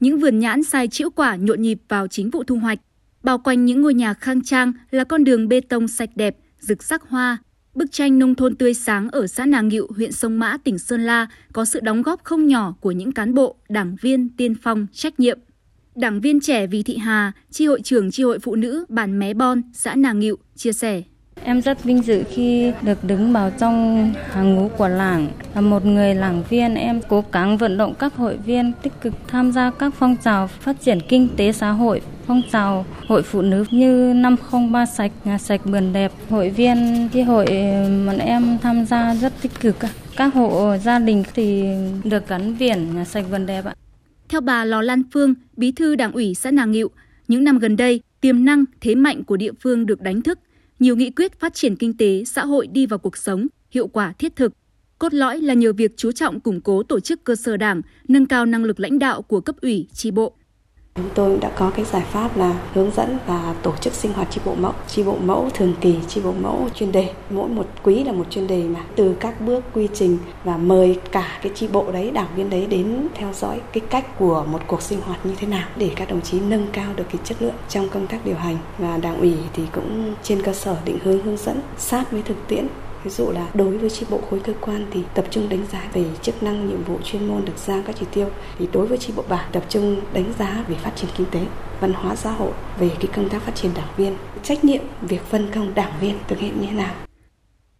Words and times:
những 0.00 0.18
vườn 0.18 0.38
nhãn 0.38 0.62
sai 0.62 0.88
chĩu 0.88 1.10
quả 1.10 1.36
nhộn 1.36 1.62
nhịp 1.62 1.78
vào 1.88 2.06
chính 2.08 2.30
vụ 2.30 2.44
thu 2.44 2.56
hoạch. 2.56 2.78
Bao 3.22 3.38
quanh 3.38 3.64
những 3.64 3.82
ngôi 3.82 3.94
nhà 3.94 4.14
khang 4.14 4.42
trang 4.42 4.72
là 4.90 5.04
con 5.04 5.24
đường 5.24 5.48
bê 5.48 5.60
tông 5.60 5.88
sạch 5.88 6.10
đẹp, 6.14 6.36
rực 6.60 6.82
sắc 6.82 7.02
hoa. 7.02 7.38
Bức 7.74 7.92
tranh 7.92 8.18
nông 8.18 8.34
thôn 8.34 8.54
tươi 8.54 8.74
sáng 8.74 9.08
ở 9.10 9.26
xã 9.26 9.46
Nàng 9.46 9.68
Ngịu, 9.68 9.88
huyện 9.96 10.12
Sông 10.12 10.38
Mã, 10.38 10.56
tỉnh 10.64 10.78
Sơn 10.78 11.00
La 11.00 11.26
có 11.52 11.64
sự 11.64 11.80
đóng 11.80 12.02
góp 12.02 12.24
không 12.24 12.46
nhỏ 12.46 12.74
của 12.80 12.90
những 12.90 13.12
cán 13.12 13.34
bộ, 13.34 13.56
đảng 13.68 13.96
viên, 14.00 14.28
tiên 14.36 14.54
phong, 14.62 14.86
trách 14.92 15.20
nhiệm. 15.20 15.38
Đảng 15.94 16.20
viên 16.20 16.40
trẻ 16.40 16.66
Vì 16.66 16.82
Thị 16.82 16.96
Hà, 16.96 17.32
tri 17.50 17.66
hội 17.66 17.80
trưởng 17.82 18.10
tri 18.10 18.22
hội 18.22 18.38
phụ 18.38 18.54
nữ 18.54 18.84
bản 18.88 19.18
Mé 19.18 19.34
Bon, 19.34 19.62
xã 19.72 19.94
Nàng 19.94 20.18
Ngịu, 20.18 20.38
chia 20.56 20.72
sẻ. 20.72 21.02
Em 21.50 21.62
rất 21.62 21.84
vinh 21.84 22.02
dự 22.02 22.24
khi 22.30 22.72
được 22.82 23.04
đứng 23.04 23.32
vào 23.32 23.50
trong 23.58 24.12
hàng 24.30 24.54
ngũ 24.54 24.68
của 24.68 24.88
làng. 24.88 25.28
Là 25.54 25.60
một 25.60 25.84
người 25.84 26.14
làng 26.14 26.42
viên, 26.48 26.74
em 26.74 27.00
cố 27.08 27.24
gắng 27.32 27.56
vận 27.56 27.78
động 27.78 27.94
các 27.98 28.14
hội 28.14 28.36
viên 28.36 28.72
tích 28.82 28.92
cực 29.00 29.14
tham 29.28 29.52
gia 29.52 29.70
các 29.70 29.94
phong 29.98 30.16
trào 30.24 30.46
phát 30.46 30.80
triển 30.80 30.98
kinh 31.08 31.28
tế 31.36 31.52
xã 31.52 31.70
hội, 31.70 32.00
phong 32.26 32.42
trào 32.52 32.86
hội 33.08 33.22
phụ 33.22 33.42
nữ 33.42 33.64
như 33.70 34.12
503 34.16 34.86
sạch, 34.86 35.12
nhà 35.24 35.38
sạch 35.38 35.60
vườn 35.64 35.92
đẹp. 35.92 36.12
Hội 36.28 36.50
viên 36.50 37.08
cái 37.12 37.22
hội 37.22 37.46
bọn 38.06 38.18
em 38.18 38.58
tham 38.62 38.84
gia 38.84 39.14
rất 39.14 39.32
tích 39.42 39.52
cực. 39.60 39.76
Các 40.16 40.34
hộ 40.34 40.76
gia 40.84 40.98
đình 40.98 41.22
thì 41.34 41.64
được 42.04 42.28
gắn 42.28 42.58
biển 42.58 42.94
nhà 42.94 43.04
sạch 43.04 43.24
vườn 43.30 43.46
đẹp 43.46 43.64
ạ. 43.64 43.74
Theo 44.28 44.40
bà 44.40 44.64
Lò 44.64 44.82
Lan 44.82 45.02
Phương, 45.12 45.34
bí 45.56 45.72
thư 45.72 45.96
đảng 45.96 46.12
ủy 46.12 46.34
xã 46.34 46.50
Nàng 46.50 46.70
Ngịu, 46.70 46.90
những 47.28 47.44
năm 47.44 47.58
gần 47.58 47.76
đây, 47.76 48.00
tiềm 48.20 48.44
năng, 48.44 48.64
thế 48.80 48.94
mạnh 48.94 49.24
của 49.24 49.36
địa 49.36 49.52
phương 49.60 49.86
được 49.86 50.00
đánh 50.00 50.22
thức 50.22 50.38
nhiều 50.80 50.96
nghị 50.96 51.10
quyết 51.10 51.40
phát 51.40 51.54
triển 51.54 51.76
kinh 51.76 51.96
tế, 51.96 52.24
xã 52.24 52.44
hội 52.44 52.66
đi 52.66 52.86
vào 52.86 52.98
cuộc 52.98 53.16
sống, 53.16 53.46
hiệu 53.70 53.86
quả 53.86 54.12
thiết 54.12 54.36
thực. 54.36 54.52
Cốt 54.98 55.14
lõi 55.14 55.40
là 55.40 55.54
nhờ 55.54 55.72
việc 55.72 55.96
chú 55.96 56.12
trọng 56.12 56.40
củng 56.40 56.60
cố 56.60 56.82
tổ 56.82 57.00
chức 57.00 57.24
cơ 57.24 57.36
sở 57.36 57.56
đảng, 57.56 57.82
nâng 58.08 58.26
cao 58.26 58.46
năng 58.46 58.64
lực 58.64 58.80
lãnh 58.80 58.98
đạo 58.98 59.22
của 59.22 59.40
cấp 59.40 59.56
ủy, 59.62 59.86
tri 59.92 60.10
bộ. 60.10 60.36
Chúng 60.94 61.08
tôi 61.14 61.38
đã 61.40 61.50
có 61.56 61.70
cái 61.76 61.84
giải 61.84 62.02
pháp 62.10 62.36
là 62.36 62.54
hướng 62.74 62.90
dẫn 62.96 63.18
và 63.26 63.54
tổ 63.62 63.72
chức 63.80 63.92
sinh 63.92 64.12
hoạt 64.12 64.30
tri 64.30 64.40
bộ 64.44 64.54
mẫu, 64.54 64.72
tri 64.86 65.02
bộ 65.02 65.16
mẫu 65.24 65.50
thường 65.54 65.74
kỳ, 65.80 65.94
tri 66.08 66.20
bộ 66.20 66.32
mẫu 66.32 66.68
chuyên 66.74 66.92
đề. 66.92 67.10
Mỗi 67.30 67.48
một 67.48 67.66
quý 67.82 68.04
là 68.04 68.12
một 68.12 68.24
chuyên 68.30 68.46
đề 68.46 68.62
mà 68.62 68.80
từ 68.96 69.16
các 69.20 69.40
bước 69.40 69.64
quy 69.74 69.88
trình 69.94 70.18
và 70.44 70.56
mời 70.56 71.00
cả 71.12 71.38
cái 71.42 71.52
tri 71.54 71.68
bộ 71.68 71.92
đấy, 71.92 72.10
đảng 72.10 72.28
viên 72.36 72.50
đấy 72.50 72.66
đến 72.66 73.06
theo 73.14 73.32
dõi 73.32 73.60
cái 73.72 73.80
cách 73.90 74.18
của 74.18 74.44
một 74.52 74.60
cuộc 74.66 74.82
sinh 74.82 75.00
hoạt 75.00 75.26
như 75.26 75.34
thế 75.38 75.46
nào 75.46 75.68
để 75.76 75.90
các 75.96 76.08
đồng 76.10 76.20
chí 76.20 76.40
nâng 76.40 76.66
cao 76.72 76.92
được 76.96 77.04
cái 77.12 77.20
chất 77.24 77.42
lượng 77.42 77.54
trong 77.68 77.88
công 77.88 78.06
tác 78.06 78.18
điều 78.24 78.36
hành 78.36 78.56
và 78.78 78.96
đảng 78.96 79.20
ủy 79.20 79.34
thì 79.52 79.62
cũng 79.72 80.14
trên 80.22 80.42
cơ 80.42 80.52
sở 80.52 80.76
định 80.84 80.98
hướng 81.04 81.22
hướng 81.22 81.36
dẫn 81.36 81.60
sát 81.78 82.12
với 82.12 82.22
thực 82.22 82.48
tiễn 82.48 82.66
ví 83.04 83.10
dụ 83.10 83.30
là 83.30 83.50
đối 83.54 83.78
với 83.78 83.90
tri 83.90 84.06
bộ 84.10 84.20
khối 84.30 84.40
cơ 84.40 84.52
quan 84.60 84.86
thì 84.90 85.00
tập 85.14 85.24
trung 85.30 85.48
đánh 85.48 85.66
giá 85.72 85.90
về 85.94 86.04
chức 86.22 86.42
năng 86.42 86.68
nhiệm 86.68 86.84
vụ 86.84 86.98
chuyên 87.04 87.28
môn 87.28 87.44
được 87.44 87.58
giao 87.66 87.82
các 87.86 87.96
chỉ 88.00 88.06
tiêu. 88.14 88.28
Thì 88.58 88.68
đối 88.72 88.86
với 88.86 88.98
tri 88.98 89.12
bộ 89.16 89.24
bản 89.28 89.50
tập 89.52 89.64
trung 89.68 90.00
đánh 90.12 90.32
giá 90.38 90.64
về 90.68 90.74
phát 90.74 90.92
triển 90.96 91.10
kinh 91.16 91.26
tế 91.30 91.46
văn 91.80 91.92
hóa 91.92 92.16
xã 92.16 92.30
hội 92.30 92.52
về 92.78 92.90
cái 93.00 93.06
công 93.16 93.28
tác 93.28 93.42
phát 93.42 93.54
triển 93.54 93.70
đảng 93.74 93.88
viên 93.96 94.16
trách 94.42 94.64
nhiệm 94.64 94.82
việc 95.02 95.20
phân 95.30 95.46
công 95.54 95.74
đảng 95.74 95.92
viên 96.00 96.18
thực 96.28 96.38
hiện 96.38 96.60
như 96.60 96.66
thế 96.70 96.76
nào. 96.76 96.94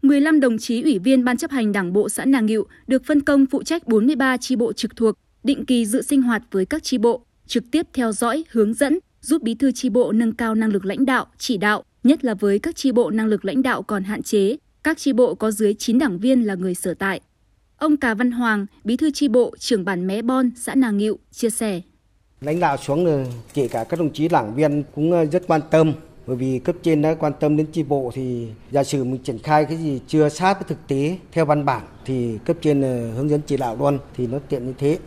15 0.03 0.41
đồng 0.41 0.59
chí 0.59 0.83
ủy 0.83 0.99
viên 0.99 1.25
Ban 1.25 1.37
chấp 1.37 1.51
hành 1.51 1.73
Đảng 1.73 1.93
bộ 1.93 2.09
xã 2.09 2.25
Nàng 2.25 2.47
Ngịu 2.47 2.67
được 2.87 3.03
phân 3.07 3.21
công 3.21 3.47
phụ 3.47 3.63
trách 3.63 3.89
43 3.89 4.37
chi 4.37 4.57
bộ 4.57 4.73
trực 4.73 4.97
thuộc, 4.97 5.15
định 5.43 5.65
kỳ 5.65 5.87
dự 5.87 6.03
sinh 6.03 6.23
hoạt 6.23 6.43
với 6.51 6.67
các 6.67 6.83
chi 6.83 6.99
bộ, 6.99 7.23
trực 7.47 7.65
tiếp 7.71 7.87
theo 7.93 8.13
dõi, 8.13 8.45
hướng 8.51 8.75
dẫn, 8.75 8.99
giúp 9.21 9.43
bí 9.43 9.55
thư 9.55 9.73
chi 9.73 9.89
bộ 9.89 10.13
nâng 10.13 10.33
cao 10.33 10.55
năng 10.55 10.73
lực 10.73 10.85
lãnh 10.85 11.07
đạo, 11.07 11.27
chỉ 11.39 11.57
đạo, 11.57 11.85
nhất 12.05 12.25
là 12.25 12.35
với 12.35 12.59
các 12.59 12.77
chi 12.77 12.93
bộ 12.93 13.11
năng 13.11 13.27
lực 13.27 13.45
lãnh 13.45 13.63
đạo 13.63 13.83
còn 13.83 14.05
hạn 14.05 14.23
chế, 14.23 14.57
các 14.85 14.99
chi 14.99 15.13
bộ 15.13 15.35
có 15.35 15.51
dưới 15.51 15.75
9 15.75 15.99
đảng 15.99 16.19
viên 16.19 16.47
là 16.47 16.55
người 16.55 16.75
sở 16.75 16.95
tại. 16.95 17.21
Ông 17.77 17.97
Cà 17.97 18.15
Văn 18.15 18.31
Hoàng, 18.31 18.67
bí 18.85 18.97
thư 18.97 19.11
chi 19.11 19.29
bộ, 19.29 19.55
trưởng 19.59 19.85
bản 19.85 20.07
Mé 20.07 20.23
Bon, 20.23 20.51
xã 20.57 20.75
Nàng 20.75 20.99
Ngịu, 20.99 21.19
chia 21.33 21.51
sẻ. 21.51 21.81
Lãnh 22.41 22.61
đạo 22.61 22.77
xuống 22.77 23.27
kể 23.55 23.69
cả 23.69 23.85
các 23.85 23.99
đồng 23.99 24.13
chí 24.13 24.29
đảng 24.29 24.55
viên 24.55 24.83
cũng 24.95 25.13
ờ, 25.13 25.25
rất 25.25 25.43
quan 25.47 25.61
tâm 25.71 25.93
bởi 26.27 26.37
vì 26.37 26.59
cấp 26.59 26.77
trên 26.83 27.03
đã 27.03 27.15
quan 27.15 27.33
tâm 27.41 27.57
đến 27.57 27.67
chi 27.73 27.83
bộ 27.83 28.11
thì 28.15 28.47
giả 28.71 28.85
sử 28.85 29.05
mình 29.05 29.23
triển 29.23 29.39
khai 29.39 29.65
cái 29.65 29.77
gì 29.77 30.01
chưa 30.07 30.29
sát 30.29 30.55
với 30.55 30.65
thực 30.69 30.89
tế 30.89 31.19
theo 31.33 31.45
văn 31.45 31.65
bản 31.65 31.83
thì 32.05 32.39
cấp 32.45 32.57
trên 32.63 32.83
ờ, 32.83 33.13
hướng 33.15 33.29
dẫn 33.31 33.41
chỉ 33.47 33.57
đạo 33.57 33.77
luôn 33.77 33.99
thì 34.17 34.27
nó 34.27 34.39
tiện 34.49 34.67
như 34.67 34.73
thế. 34.79 34.99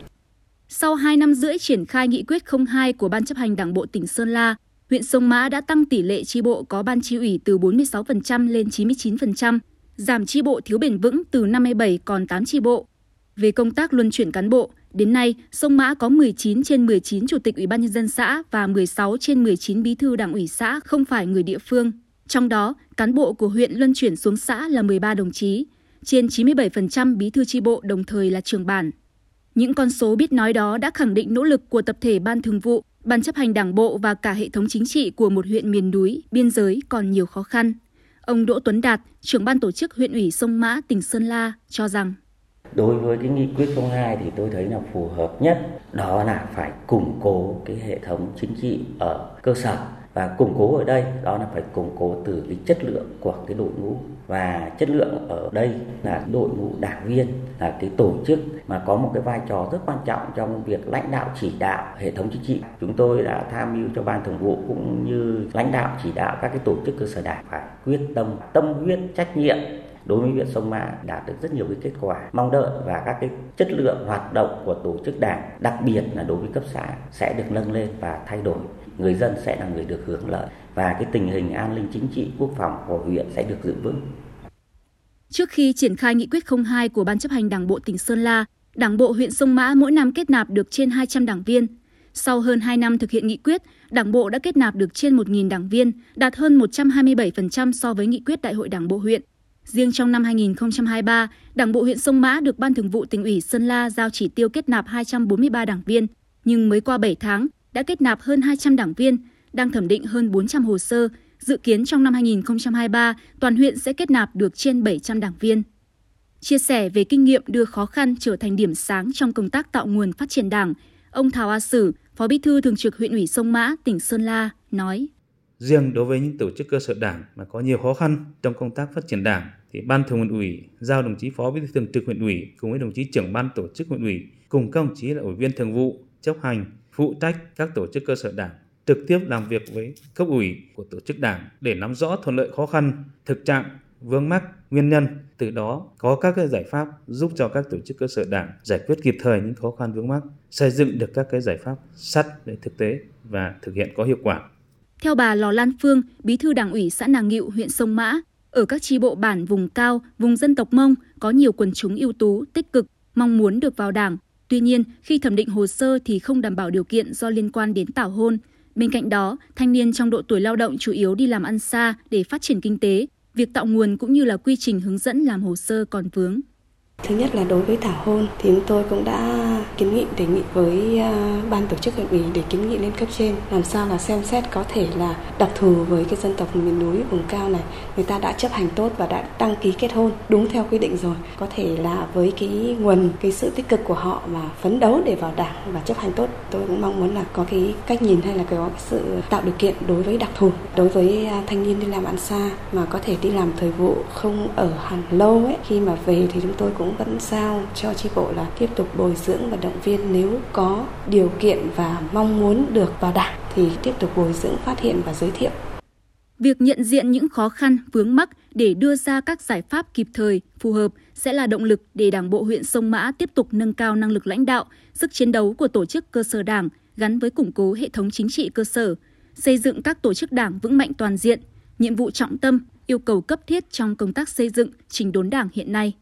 Sau 0.70 0.96
2 0.96 1.18
năm 1.18 1.34
rưỡi 1.34 1.58
triển 1.59 1.86
khai 1.86 2.08
nghị 2.08 2.24
quyết 2.24 2.44
02 2.68 2.94
của 2.94 3.09
Ban 3.09 3.26
chấp 3.26 3.38
hành 3.38 3.56
Đảng 3.56 3.74
bộ 3.74 3.86
tỉnh 3.86 4.08
Sơn 4.08 4.30
La, 4.30 4.56
huyện 4.90 5.03
Sông 5.03 5.30
Mã 5.30 5.50
đã 5.50 5.62
tăng 5.62 5.86
tỷ 5.86 6.02
lệ 6.02 6.24
chi 6.24 6.42
bộ 6.42 6.64
có 6.64 6.84
ban 6.84 7.02
chi 7.02 7.16
ủy 7.16 7.40
từ 7.46 7.58
46% 7.58 8.47
lên 8.47 8.68
99%, 8.68 9.59
giảm 9.96 10.26
chi 10.26 10.42
bộ 10.42 10.59
thiếu 10.66 10.78
bền 10.78 10.98
vững 10.98 11.24
từ 11.31 11.46
57 11.46 12.00
còn 12.06 12.28
8 12.28 12.46
chi 12.46 12.59
bộ. 12.59 12.88
Về 13.36 13.52
công 13.52 13.72
tác 13.72 13.94
luân 13.94 14.12
chuyển 14.12 14.31
cán 14.31 14.50
bộ, 14.50 14.72
đến 14.94 15.14
nay, 15.14 15.36
Sông 15.52 15.78
Mã 15.78 15.94
có 15.94 16.09
19 16.09 16.64
trên 16.64 16.86
19 16.86 17.28
chủ 17.28 17.40
tịch 17.40 17.56
Ủy 17.56 17.68
ban 17.68 17.81
nhân 17.81 17.92
dân 17.92 18.08
xã 18.08 18.44
và 18.52 18.68
16 18.68 19.18
trên 19.20 19.44
19 19.44 19.84
bí 19.84 19.96
thư 19.96 20.16
đảng 20.16 20.34
ủy 20.34 20.48
xã 20.48 20.80
không 20.86 21.06
phải 21.06 21.26
người 21.28 21.44
địa 21.44 21.58
phương. 21.58 21.92
Trong 22.28 22.50
đó, 22.50 22.76
cán 22.98 23.14
bộ 23.14 23.34
của 23.34 23.48
huyện 23.48 23.72
luân 23.74 23.94
chuyển 23.94 24.16
xuống 24.16 24.38
xã 24.38 24.68
là 24.68 24.82
13 24.82 25.14
đồng 25.14 25.32
chí, 25.32 25.66
trên 26.06 26.28
97% 26.28 27.18
bí 27.18 27.30
thư 27.30 27.46
chi 27.46 27.59
bộ 27.59 27.82
đồng 27.84 28.03
thời 28.03 28.32
là 28.32 28.42
trưởng 28.42 28.66
bản. 28.66 28.92
Những 29.56 29.74
con 29.74 29.90
số 29.90 30.16
biết 30.16 30.34
nói 30.34 30.53
đó 30.53 30.78
đã 30.78 30.92
khẳng 30.94 31.14
định 31.14 31.34
nỗ 31.34 31.44
lực 31.44 31.70
của 31.70 31.82
tập 31.82 31.98
thể 32.02 32.20
ban 32.20 32.42
thường 32.42 32.59
vụ, 32.59 32.84
ban 33.03 33.22
chấp 33.22 33.36
hành 33.36 33.53
đảng 33.53 33.76
bộ 33.76 33.98
và 33.98 34.14
cả 34.14 34.34
hệ 34.34 34.50
thống 34.50 34.68
chính 34.70 34.86
trị 34.86 35.09
của 35.09 35.30
một 35.30 35.46
huyện 35.48 35.72
miền 35.72 35.92
núi, 35.92 36.24
biên 36.32 36.50
giới 36.50 36.80
còn 36.90 37.12
nhiều 37.12 37.26
khó 37.26 37.44
khăn. 37.44 37.74
Ông 38.25 38.45
Đỗ 38.45 38.59
Tuấn 38.59 38.81
Đạt, 38.81 39.01
trưởng 39.22 39.45
ban 39.45 39.59
tổ 39.59 39.72
chức 39.72 39.95
huyện 39.95 40.13
ủy 40.13 40.31
Sông 40.31 40.59
Mã, 40.59 40.78
tỉnh 40.88 41.01
Sơn 41.01 41.23
La 41.23 41.53
cho 41.69 41.88
rằng. 41.88 42.13
Đối 42.75 42.95
với 42.95 43.17
cái 43.17 43.29
nghị 43.29 43.47
quyết 43.57 43.69
02 43.91 44.17
thì 44.23 44.31
tôi 44.35 44.50
thấy 44.53 44.66
là 44.66 44.79
phù 44.94 45.07
hợp 45.07 45.41
nhất. 45.41 45.57
Đó 45.91 46.23
là 46.23 46.45
phải 46.56 46.72
củng 46.88 47.19
cố 47.23 47.61
cái 47.66 47.75
hệ 47.75 48.00
thống 48.00 48.34
chính 48.41 48.56
trị 48.61 48.79
ở 49.00 49.35
cơ 49.41 49.53
sở 49.53 49.78
và 50.13 50.28
củng 50.28 50.56
cố 50.57 50.78
ở 50.78 50.84
đây, 50.84 51.03
đó 51.24 51.38
là 51.38 51.47
phải 51.53 51.63
củng 51.74 51.96
cố 52.00 52.16
từ 52.25 52.44
cái 52.47 52.57
chất 52.66 52.84
lượng 52.84 53.07
của 53.19 53.34
cái 53.47 53.57
đội 53.57 53.69
ngũ. 53.81 53.96
Và 54.28 54.72
chất 54.79 54.90
lượng 54.90 55.28
ở 55.29 55.50
đây 55.51 55.72
là 56.03 56.24
đội 56.31 56.50
ngũ 56.50 56.69
đảng 56.79 57.01
viên, 57.06 57.28
là 57.59 57.78
cái 57.81 57.90
tổ 57.97 58.13
chức 58.25 58.40
mà 58.68 58.81
có 58.85 58.96
một 58.96 59.12
cái 59.13 59.22
vai 59.22 59.41
trò 59.47 59.69
rất 59.72 59.79
quan 59.85 59.97
trọng 60.06 60.22
trong 60.35 60.63
việc 60.63 60.88
lãnh 60.88 61.12
đạo 61.12 61.29
chỉ 61.40 61.53
đạo 61.59 61.85
hệ 61.97 62.12
thống 62.12 62.29
chính 62.34 62.44
trị. 62.44 62.62
Chúng 62.81 62.94
tôi 62.94 63.23
đã 63.23 63.44
tham 63.52 63.81
mưu 63.81 63.90
cho 63.96 64.02
ban 64.03 64.23
thường 64.23 64.38
vụ 64.38 64.57
cũng 64.68 65.06
như 65.06 65.47
lãnh 65.53 65.72
đạo 65.72 65.97
chỉ 66.03 66.12
đạo 66.16 66.38
các 66.41 66.47
cái 66.47 66.59
tổ 66.63 66.75
chức 66.85 66.96
cơ 67.00 67.06
sở 67.06 67.22
đảng 67.22 67.46
phải 67.50 67.62
quyết 67.85 68.00
tâm 68.16 68.35
tâm 68.53 68.73
huyết, 68.73 69.00
trách 69.16 69.38
nhiệm 69.38 69.57
đối 70.06 70.19
với 70.19 70.31
huyện 70.31 70.47
Sông 70.53 70.69
Mã 70.69 70.94
đạt 71.06 71.28
được 71.28 71.34
rất 71.41 71.53
nhiều 71.53 71.66
cái 71.66 71.78
kết 71.81 71.91
quả 72.02 72.30
mong 72.34 72.52
đợi 72.52 72.69
và 72.86 73.03
các 73.06 73.18
cái 73.22 73.30
chất 73.58 73.68
lượng 73.72 74.03
hoạt 74.08 74.34
động 74.34 74.62
của 74.66 74.74
tổ 74.74 74.97
chức 75.06 75.19
đảng 75.19 75.50
đặc 75.59 75.74
biệt 75.86 76.03
là 76.14 76.24
đối 76.24 76.38
với 76.38 76.50
cấp 76.53 76.64
xã 76.74 76.96
sẽ 77.12 77.34
được 77.38 77.52
nâng 77.52 77.72
lên 77.72 77.90
và 78.00 78.24
thay 78.28 78.41
đổi 78.41 78.58
người 78.97 79.14
dân 79.14 79.36
sẽ 79.46 79.56
là 79.59 79.68
người 79.75 79.86
được 79.86 80.03
hưởng 80.06 80.30
lợi 80.30 80.47
và 80.75 80.94
cái 80.94 81.06
tình 81.12 81.28
hình 81.28 81.53
an 81.53 81.75
ninh 81.75 81.88
chính 81.94 82.08
trị 82.16 82.31
quốc 82.38 82.52
phòng 82.58 82.86
của 82.88 82.97
huyện 82.97 83.25
sẽ 83.36 83.44
được 83.44 83.58
giữ 83.64 83.74
vững. 83.84 84.02
Trước 85.30 85.50
khi 85.50 85.74
triển 85.74 85.96
khai 85.96 86.16
nghị 86.16 86.28
quyết 86.31 86.44
02 86.66 86.90
của 86.90 87.03
Ban 87.03 87.20
chấp 87.20 87.31
hành 87.31 87.50
Đảng 87.50 87.68
bộ 87.68 87.80
tỉnh 87.80 87.97
Sơn 87.97 88.20
La, 88.20 88.46
Đảng 88.75 88.97
bộ 88.97 89.12
huyện 89.12 89.31
Sông 89.31 89.56
Mã 89.56 89.74
mỗi 89.75 89.91
năm 89.91 90.12
kết 90.12 90.30
nạp 90.30 90.50
được 90.50 90.72
trên 90.72 90.90
200 90.90 91.25
đảng 91.25 91.44
viên. 91.44 91.68
Sau 92.14 92.40
hơn 92.41 92.59
2 92.59 92.78
năm 92.78 92.97
thực 92.97 93.12
hiện 93.12 93.28
nghị 93.28 93.38
quyết, 93.38 93.62
Đảng 93.91 94.12
bộ 94.12 94.30
đã 94.30 94.40
kết 94.40 94.58
nạp 94.58 94.75
được 94.75 94.94
trên 94.94 95.18
1.000 95.18 95.50
đảng 95.50 95.70
viên, 95.70 95.91
đạt 96.16 96.35
hơn 96.35 96.58
127% 96.58 97.72
so 97.72 97.94
với 97.94 98.08
nghị 98.08 98.22
quyết 98.25 98.41
Đại 98.41 98.53
hội 98.53 98.70
Đảng 98.70 98.88
bộ 98.88 98.97
huyện. 98.97 99.22
Riêng 99.66 99.91
trong 99.91 100.12
năm 100.12 100.24
2023, 100.24 101.28
Đảng 101.56 101.72
bộ 101.72 101.81
huyện 101.81 102.00
Sông 102.00 102.22
Mã 102.22 102.40
được 102.40 102.59
Ban 102.59 102.74
Thường 102.74 102.90
vụ 102.90 103.06
tỉnh 103.06 103.24
ủy 103.24 103.41
Sơn 103.41 103.68
La 103.68 103.90
giao 103.90 104.09
chỉ 104.09 104.28
tiêu 104.28 104.50
kết 104.50 104.69
nạp 104.69 104.88
243 104.88 105.66
đảng 105.66 105.81
viên, 105.85 106.07
nhưng 106.46 106.69
mới 106.69 106.81
qua 106.81 106.97
7 106.97 107.16
tháng 107.16 107.47
đã 107.73 107.84
kết 107.84 108.02
nạp 108.02 108.22
hơn 108.22 108.41
200 108.41 108.75
đảng 108.75 108.94
viên, 108.94 109.18
đang 109.53 109.72
thẩm 109.72 109.88
định 109.88 110.03
hơn 110.03 110.31
400 110.31 110.66
hồ 110.66 110.78
sơ, 110.78 111.07
dự 111.40 111.57
kiến 111.57 111.85
trong 111.85 112.03
năm 112.03 112.13
2023 112.13 113.13
toàn 113.40 113.56
huyện 113.56 113.79
sẽ 113.79 113.94
kết 113.94 114.12
nạp 114.12 114.35
được 114.35 114.56
trên 114.56 114.84
700 114.84 115.19
đảng 115.19 115.34
viên. 115.40 115.63
Chia 116.40 116.57
sẻ 116.57 116.90
về 116.90 117.03
kinh 117.03 117.23
nghiệm 117.23 117.44
đưa 117.47 117.66
khó 117.66 117.85
khăn 117.85 118.16
trở 118.19 118.35
thành 118.35 118.56
điểm 118.56 118.75
sáng 118.75 119.12
trong 119.13 119.34
công 119.34 119.50
tác 119.50 119.72
tạo 119.72 119.88
nguồn 119.88 120.13
phát 120.13 120.29
triển 120.29 120.50
Đảng, 120.50 120.73
ông 121.12 121.31
Thảo 121.31 121.50
A 121.50 121.59
Sử, 121.59 121.91
Phó 122.16 122.28
Bí 122.28 122.38
thư 122.38 122.61
Thường 122.61 122.76
trực 122.76 122.97
huyện 122.97 123.11
ủy 123.11 123.28
Sông 123.28 123.52
Mã, 123.52 123.76
tỉnh 123.84 123.99
Sơn 123.99 124.22
La 124.22 124.49
nói: 124.72 125.08
Riêng 125.64 125.94
đối 125.94 126.06
với 126.06 126.20
những 126.20 126.38
tổ 126.38 126.52
chức 126.52 126.68
cơ 126.70 126.80
sở 126.80 126.94
đảng 126.94 127.24
mà 127.36 127.44
có 127.44 127.60
nhiều 127.60 127.78
khó 127.78 127.94
khăn 127.94 128.26
trong 128.42 128.54
công 128.54 128.72
tác 128.72 128.90
phát 128.94 129.08
triển 129.08 129.24
đảng 129.24 129.50
thì 129.72 129.82
ban 129.82 130.04
thường 130.08 130.20
huyện 130.20 130.32
ủy 130.32 130.64
giao 130.80 131.02
đồng 131.02 131.16
chí 131.16 131.30
phó 131.30 131.52
bí 131.52 131.62
thư 131.62 131.68
thường 131.74 131.92
trực 131.94 132.06
huyện 132.06 132.20
ủy 132.20 132.48
cùng 132.58 132.72
với 132.72 132.80
đồng 132.80 132.92
chí 132.92 133.04
trưởng 133.04 133.34
ban 133.34 133.50
tổ 133.56 133.68
chức 133.74 133.88
huyện 133.88 134.04
ủy 134.04 134.28
cùng 134.50 134.72
các 134.72 134.82
đồng 134.82 134.96
chí 134.96 135.14
là 135.14 135.22
ủy 135.22 135.36
viên 135.36 135.52
thường 135.52 135.74
vụ, 135.74 136.00
chấp 136.22 136.36
hành, 136.42 136.66
phụ 136.92 137.16
trách 137.22 137.38
các 137.56 137.70
tổ 137.76 137.88
chức 137.88 138.04
cơ 138.06 138.16
sở 138.16 138.32
đảng, 138.32 138.50
trực 138.86 138.98
tiếp 139.08 139.20
làm 139.28 139.48
việc 139.48 139.74
với 139.74 139.94
cấp 140.16 140.28
ủy 140.28 140.58
của 140.76 140.84
tổ 140.84 141.00
chức 141.00 141.20
đảng 141.20 141.48
để 141.62 141.76
nắm 141.76 141.96
rõ 141.96 142.16
thuận 142.24 142.36
lợi 142.36 142.50
khó 142.56 142.66
khăn, 142.66 143.04
thực 143.26 143.46
trạng, 143.46 143.66
vướng 144.02 144.30
mắc, 144.30 144.44
nguyên 144.72 144.90
nhân, 144.90 145.08
từ 145.38 145.52
đó 145.52 145.90
có 145.98 146.16
các 146.16 146.34
cái 146.36 146.48
giải 146.48 146.64
pháp 146.64 146.88
giúp 147.08 147.32
cho 147.36 147.48
các 147.48 147.66
tổ 147.70 147.78
chức 147.86 147.98
cơ 147.98 148.08
sở 148.08 148.26
đảng 148.30 148.52
giải 148.64 148.80
quyết 148.88 148.96
kịp 149.04 149.18
thời 149.20 149.42
những 149.42 149.56
khó 149.56 149.72
khăn 149.72 149.94
vướng 149.94 150.08
mắc, 150.08 150.24
xây 150.52 150.72
dựng 150.72 150.98
được 150.98 151.14
các 151.14 151.28
cái 151.32 151.42
giải 151.42 151.58
pháp 151.58 151.76
sắt 151.96 152.26
để 152.46 152.58
thực 152.62 152.78
tế 152.78 153.00
và 153.24 153.56
thực 153.62 153.76
hiện 153.76 153.90
có 153.96 154.04
hiệu 154.04 154.18
quả 154.24 154.50
theo 155.01 155.16
bà 155.16 155.35
Lò 155.35 155.51
Lan 155.51 155.72
Phương, 155.81 156.01
bí 156.23 156.37
thư 156.37 156.53
đảng 156.53 156.72
ủy 156.72 156.90
xã 156.90 157.07
Nàng 157.07 157.28
Ngịu, 157.28 157.49
huyện 157.49 157.69
Sông 157.69 157.95
Mã, 157.95 158.19
ở 158.51 158.66
các 158.66 158.81
tri 158.81 158.99
bộ 158.99 159.16
bản 159.16 159.45
vùng 159.45 159.69
cao, 159.69 160.01
vùng 160.19 160.37
dân 160.37 160.55
tộc 160.55 160.73
Mông 160.73 160.95
có 161.19 161.29
nhiều 161.29 161.51
quần 161.51 161.72
chúng 161.73 161.95
ưu 161.95 162.13
tú, 162.13 162.43
tích 162.53 162.72
cực, 162.72 162.85
mong 163.16 163.37
muốn 163.37 163.59
được 163.59 163.78
vào 163.78 163.91
đảng. 163.91 164.17
Tuy 164.47 164.59
nhiên, 164.59 164.84
khi 165.01 165.19
thẩm 165.19 165.35
định 165.35 165.49
hồ 165.49 165.67
sơ 165.67 165.99
thì 166.05 166.19
không 166.19 166.41
đảm 166.41 166.55
bảo 166.55 166.69
điều 166.69 166.84
kiện 166.84 167.13
do 167.13 167.29
liên 167.29 167.51
quan 167.51 167.73
đến 167.73 167.91
tảo 167.91 168.09
hôn. 168.09 168.37
Bên 168.75 168.91
cạnh 168.91 169.09
đó, 169.09 169.37
thanh 169.55 169.72
niên 169.72 169.93
trong 169.93 170.09
độ 170.09 170.22
tuổi 170.22 170.41
lao 170.41 170.55
động 170.55 170.78
chủ 170.78 170.91
yếu 170.91 171.16
đi 171.16 171.28
làm 171.28 171.43
ăn 171.43 171.59
xa 171.59 171.93
để 172.09 172.23
phát 172.23 172.41
triển 172.41 172.61
kinh 172.61 172.79
tế. 172.79 173.07
Việc 173.34 173.49
tạo 173.53 173.66
nguồn 173.66 173.97
cũng 173.97 174.13
như 174.13 174.23
là 174.23 174.37
quy 174.37 174.55
trình 174.55 174.81
hướng 174.81 174.97
dẫn 174.97 175.19
làm 175.19 175.43
hồ 175.43 175.55
sơ 175.55 175.85
còn 175.85 176.09
vướng. 176.13 176.40
Thứ 177.03 177.16
nhất 177.16 177.35
là 177.35 177.44
đối 177.44 177.61
với 177.61 177.78
tảo 177.78 177.94
hôn 178.05 178.28
thì 178.40 178.50
chúng 178.50 178.64
tôi 178.67 178.84
cũng 178.90 179.03
đã 179.03 179.40
kiến 179.78 179.96
nghị, 179.96 180.05
đề 180.17 180.26
nghị 180.26 180.41
với 180.53 181.00
à, 181.00 181.41
ban 181.50 181.67
tổ 181.67 181.78
chức 181.78 181.96
huyện 181.96 182.08
ủy 182.08 182.22
để 182.34 182.41
kiến 182.50 182.70
nghị 182.70 182.78
lên 182.78 182.91
cấp 182.91 183.09
trên, 183.17 183.35
làm 183.52 183.64
sao 183.64 183.88
là 183.88 183.97
xem 183.97 184.23
xét 184.23 184.44
có 184.52 184.64
thể 184.73 184.88
là 184.97 185.16
đặc 185.38 185.50
thù 185.55 185.73
với 185.73 186.05
cái 186.05 186.20
dân 186.22 186.34
tộc 186.34 186.55
miền 186.55 186.79
núi 186.79 186.97
vùng 187.11 187.23
cao 187.28 187.50
này. 187.50 187.61
Người 187.96 188.05
ta 188.05 188.20
đã 188.20 188.32
chấp 188.32 188.52
hành 188.52 188.67
tốt 188.76 188.91
và 188.97 189.08
đã 189.08 189.23
đăng 189.40 189.55
ký 189.55 189.72
kết 189.72 189.94
hôn 189.94 190.11
đúng 190.29 190.50
theo 190.50 190.66
quy 190.72 190.78
định 190.78 190.97
rồi. 190.97 191.16
Có 191.40 191.47
thể 191.55 191.78
là 191.78 192.08
với 192.14 192.34
cái 192.40 192.76
nguồn, 192.79 193.09
cái 193.22 193.32
sự 193.32 193.50
tích 193.50 193.70
cực 193.70 193.84
của 193.84 193.94
họ 193.94 194.22
mà 194.34 194.41
phấn 194.61 194.79
đấu 194.79 195.02
để 195.05 195.16
vào 195.16 195.34
đảng 195.35 195.55
và 195.73 195.79
chấp 195.79 195.97
hành 195.97 196.11
tốt, 196.11 196.28
tôi 196.52 196.61
cũng 196.67 196.82
mong 196.82 197.00
muốn 197.00 197.16
là 197.16 197.23
có 197.34 197.46
cái 197.50 197.73
cách 197.88 198.02
nhìn 198.02 198.22
hay 198.22 198.35
là 198.35 198.44
có 198.44 198.58
cái 198.58 198.82
sự 198.90 199.02
tạo 199.29 199.41
điều 199.46 199.53
kiện 199.59 199.76
đối 199.88 200.03
với 200.03 200.17
đặc 200.17 200.29
thù. 200.38 200.52
Đối 200.76 200.90
với 200.90 201.26
à, 201.26 201.44
thanh 201.47 201.64
niên 201.64 201.79
đi 201.79 201.88
làm 201.88 202.03
ăn 202.03 202.17
xa 202.17 202.50
mà 202.72 202.85
có 202.85 203.00
thể 203.05 203.17
đi 203.22 203.32
làm 203.32 203.52
thời 203.58 203.72
vụ 203.72 203.96
không 204.14 204.47
ở 204.55 204.70
hẳn 204.84 205.03
lâu 205.11 205.44
ấy, 205.46 205.58
khi 205.67 205.79
mà 205.79 205.96
về 206.05 206.28
thì 206.34 206.40
chúng 206.41 206.53
tôi 206.58 206.72
cũng 206.78 206.92
vẫn 206.97 207.17
giao 207.19 207.67
cho 207.75 207.93
tri 207.93 208.09
bộ 208.16 208.31
là 208.35 208.49
tiếp 208.59 208.69
tục 208.75 208.97
bồi 208.97 209.13
dưỡng 209.25 209.49
và 209.49 209.57
động 209.57 209.79
viên 209.84 210.13
nếu 210.13 210.40
có 210.53 210.85
điều 211.09 211.31
kiện 211.40 211.57
và 211.75 212.01
mong 212.13 212.40
muốn 212.40 212.73
được 212.73 212.91
vào 212.99 213.11
đảng 213.16 213.40
thì 213.55 213.69
tiếp 213.84 213.93
tục 213.99 214.17
bồi 214.17 214.34
dưỡng 214.34 214.57
phát 214.66 214.79
hiện 214.79 215.01
và 215.05 215.13
giới 215.13 215.31
thiệu. 215.31 215.51
Việc 216.40 216.61
nhận 216.61 216.84
diện 216.84 217.11
những 217.11 217.29
khó 217.29 217.49
khăn, 217.49 217.78
vướng 217.91 218.16
mắc 218.16 218.29
để 218.55 218.73
đưa 218.73 218.95
ra 218.95 219.22
các 219.22 219.41
giải 219.41 219.61
pháp 219.61 219.93
kịp 219.93 220.07
thời, 220.13 220.41
phù 220.59 220.72
hợp 220.72 220.91
sẽ 221.13 221.34
là 221.34 221.47
động 221.47 221.63
lực 221.63 221.81
để 221.93 222.11
Đảng 222.11 222.29
bộ 222.29 222.43
huyện 222.43 222.63
Sông 222.63 222.91
Mã 222.91 223.11
tiếp 223.11 223.29
tục 223.35 223.47
nâng 223.51 223.73
cao 223.73 223.95
năng 223.95 224.11
lực 224.11 224.28
lãnh 224.28 224.45
đạo, 224.45 224.66
sức 224.93 225.13
chiến 225.13 225.31
đấu 225.31 225.53
của 225.53 225.67
tổ 225.67 225.85
chức 225.85 226.11
cơ 226.11 226.23
sở 226.23 226.43
Đảng 226.43 226.69
gắn 226.97 227.19
với 227.19 227.29
củng 227.29 227.51
cố 227.51 227.73
hệ 227.73 227.90
thống 227.90 228.11
chính 228.11 228.29
trị 228.29 228.49
cơ 228.49 228.63
sở, 228.63 228.95
xây 229.35 229.57
dựng 229.57 229.84
các 229.84 230.01
tổ 230.01 230.13
chức 230.13 230.31
Đảng 230.31 230.59
vững 230.59 230.78
mạnh 230.78 230.91
toàn 230.97 231.17
diện, 231.17 231.41
nhiệm 231.79 231.95
vụ 231.95 232.11
trọng 232.11 232.37
tâm, 232.37 232.66
yêu 232.87 232.99
cầu 232.99 233.22
cấp 233.22 233.47
thiết 233.47 233.72
trong 233.72 233.95
công 233.95 234.13
tác 234.13 234.29
xây 234.29 234.49
dựng 234.49 234.69
chỉnh 234.90 235.11
đốn 235.11 235.29
Đảng 235.29 235.49
hiện 235.53 235.72
nay. 235.72 235.93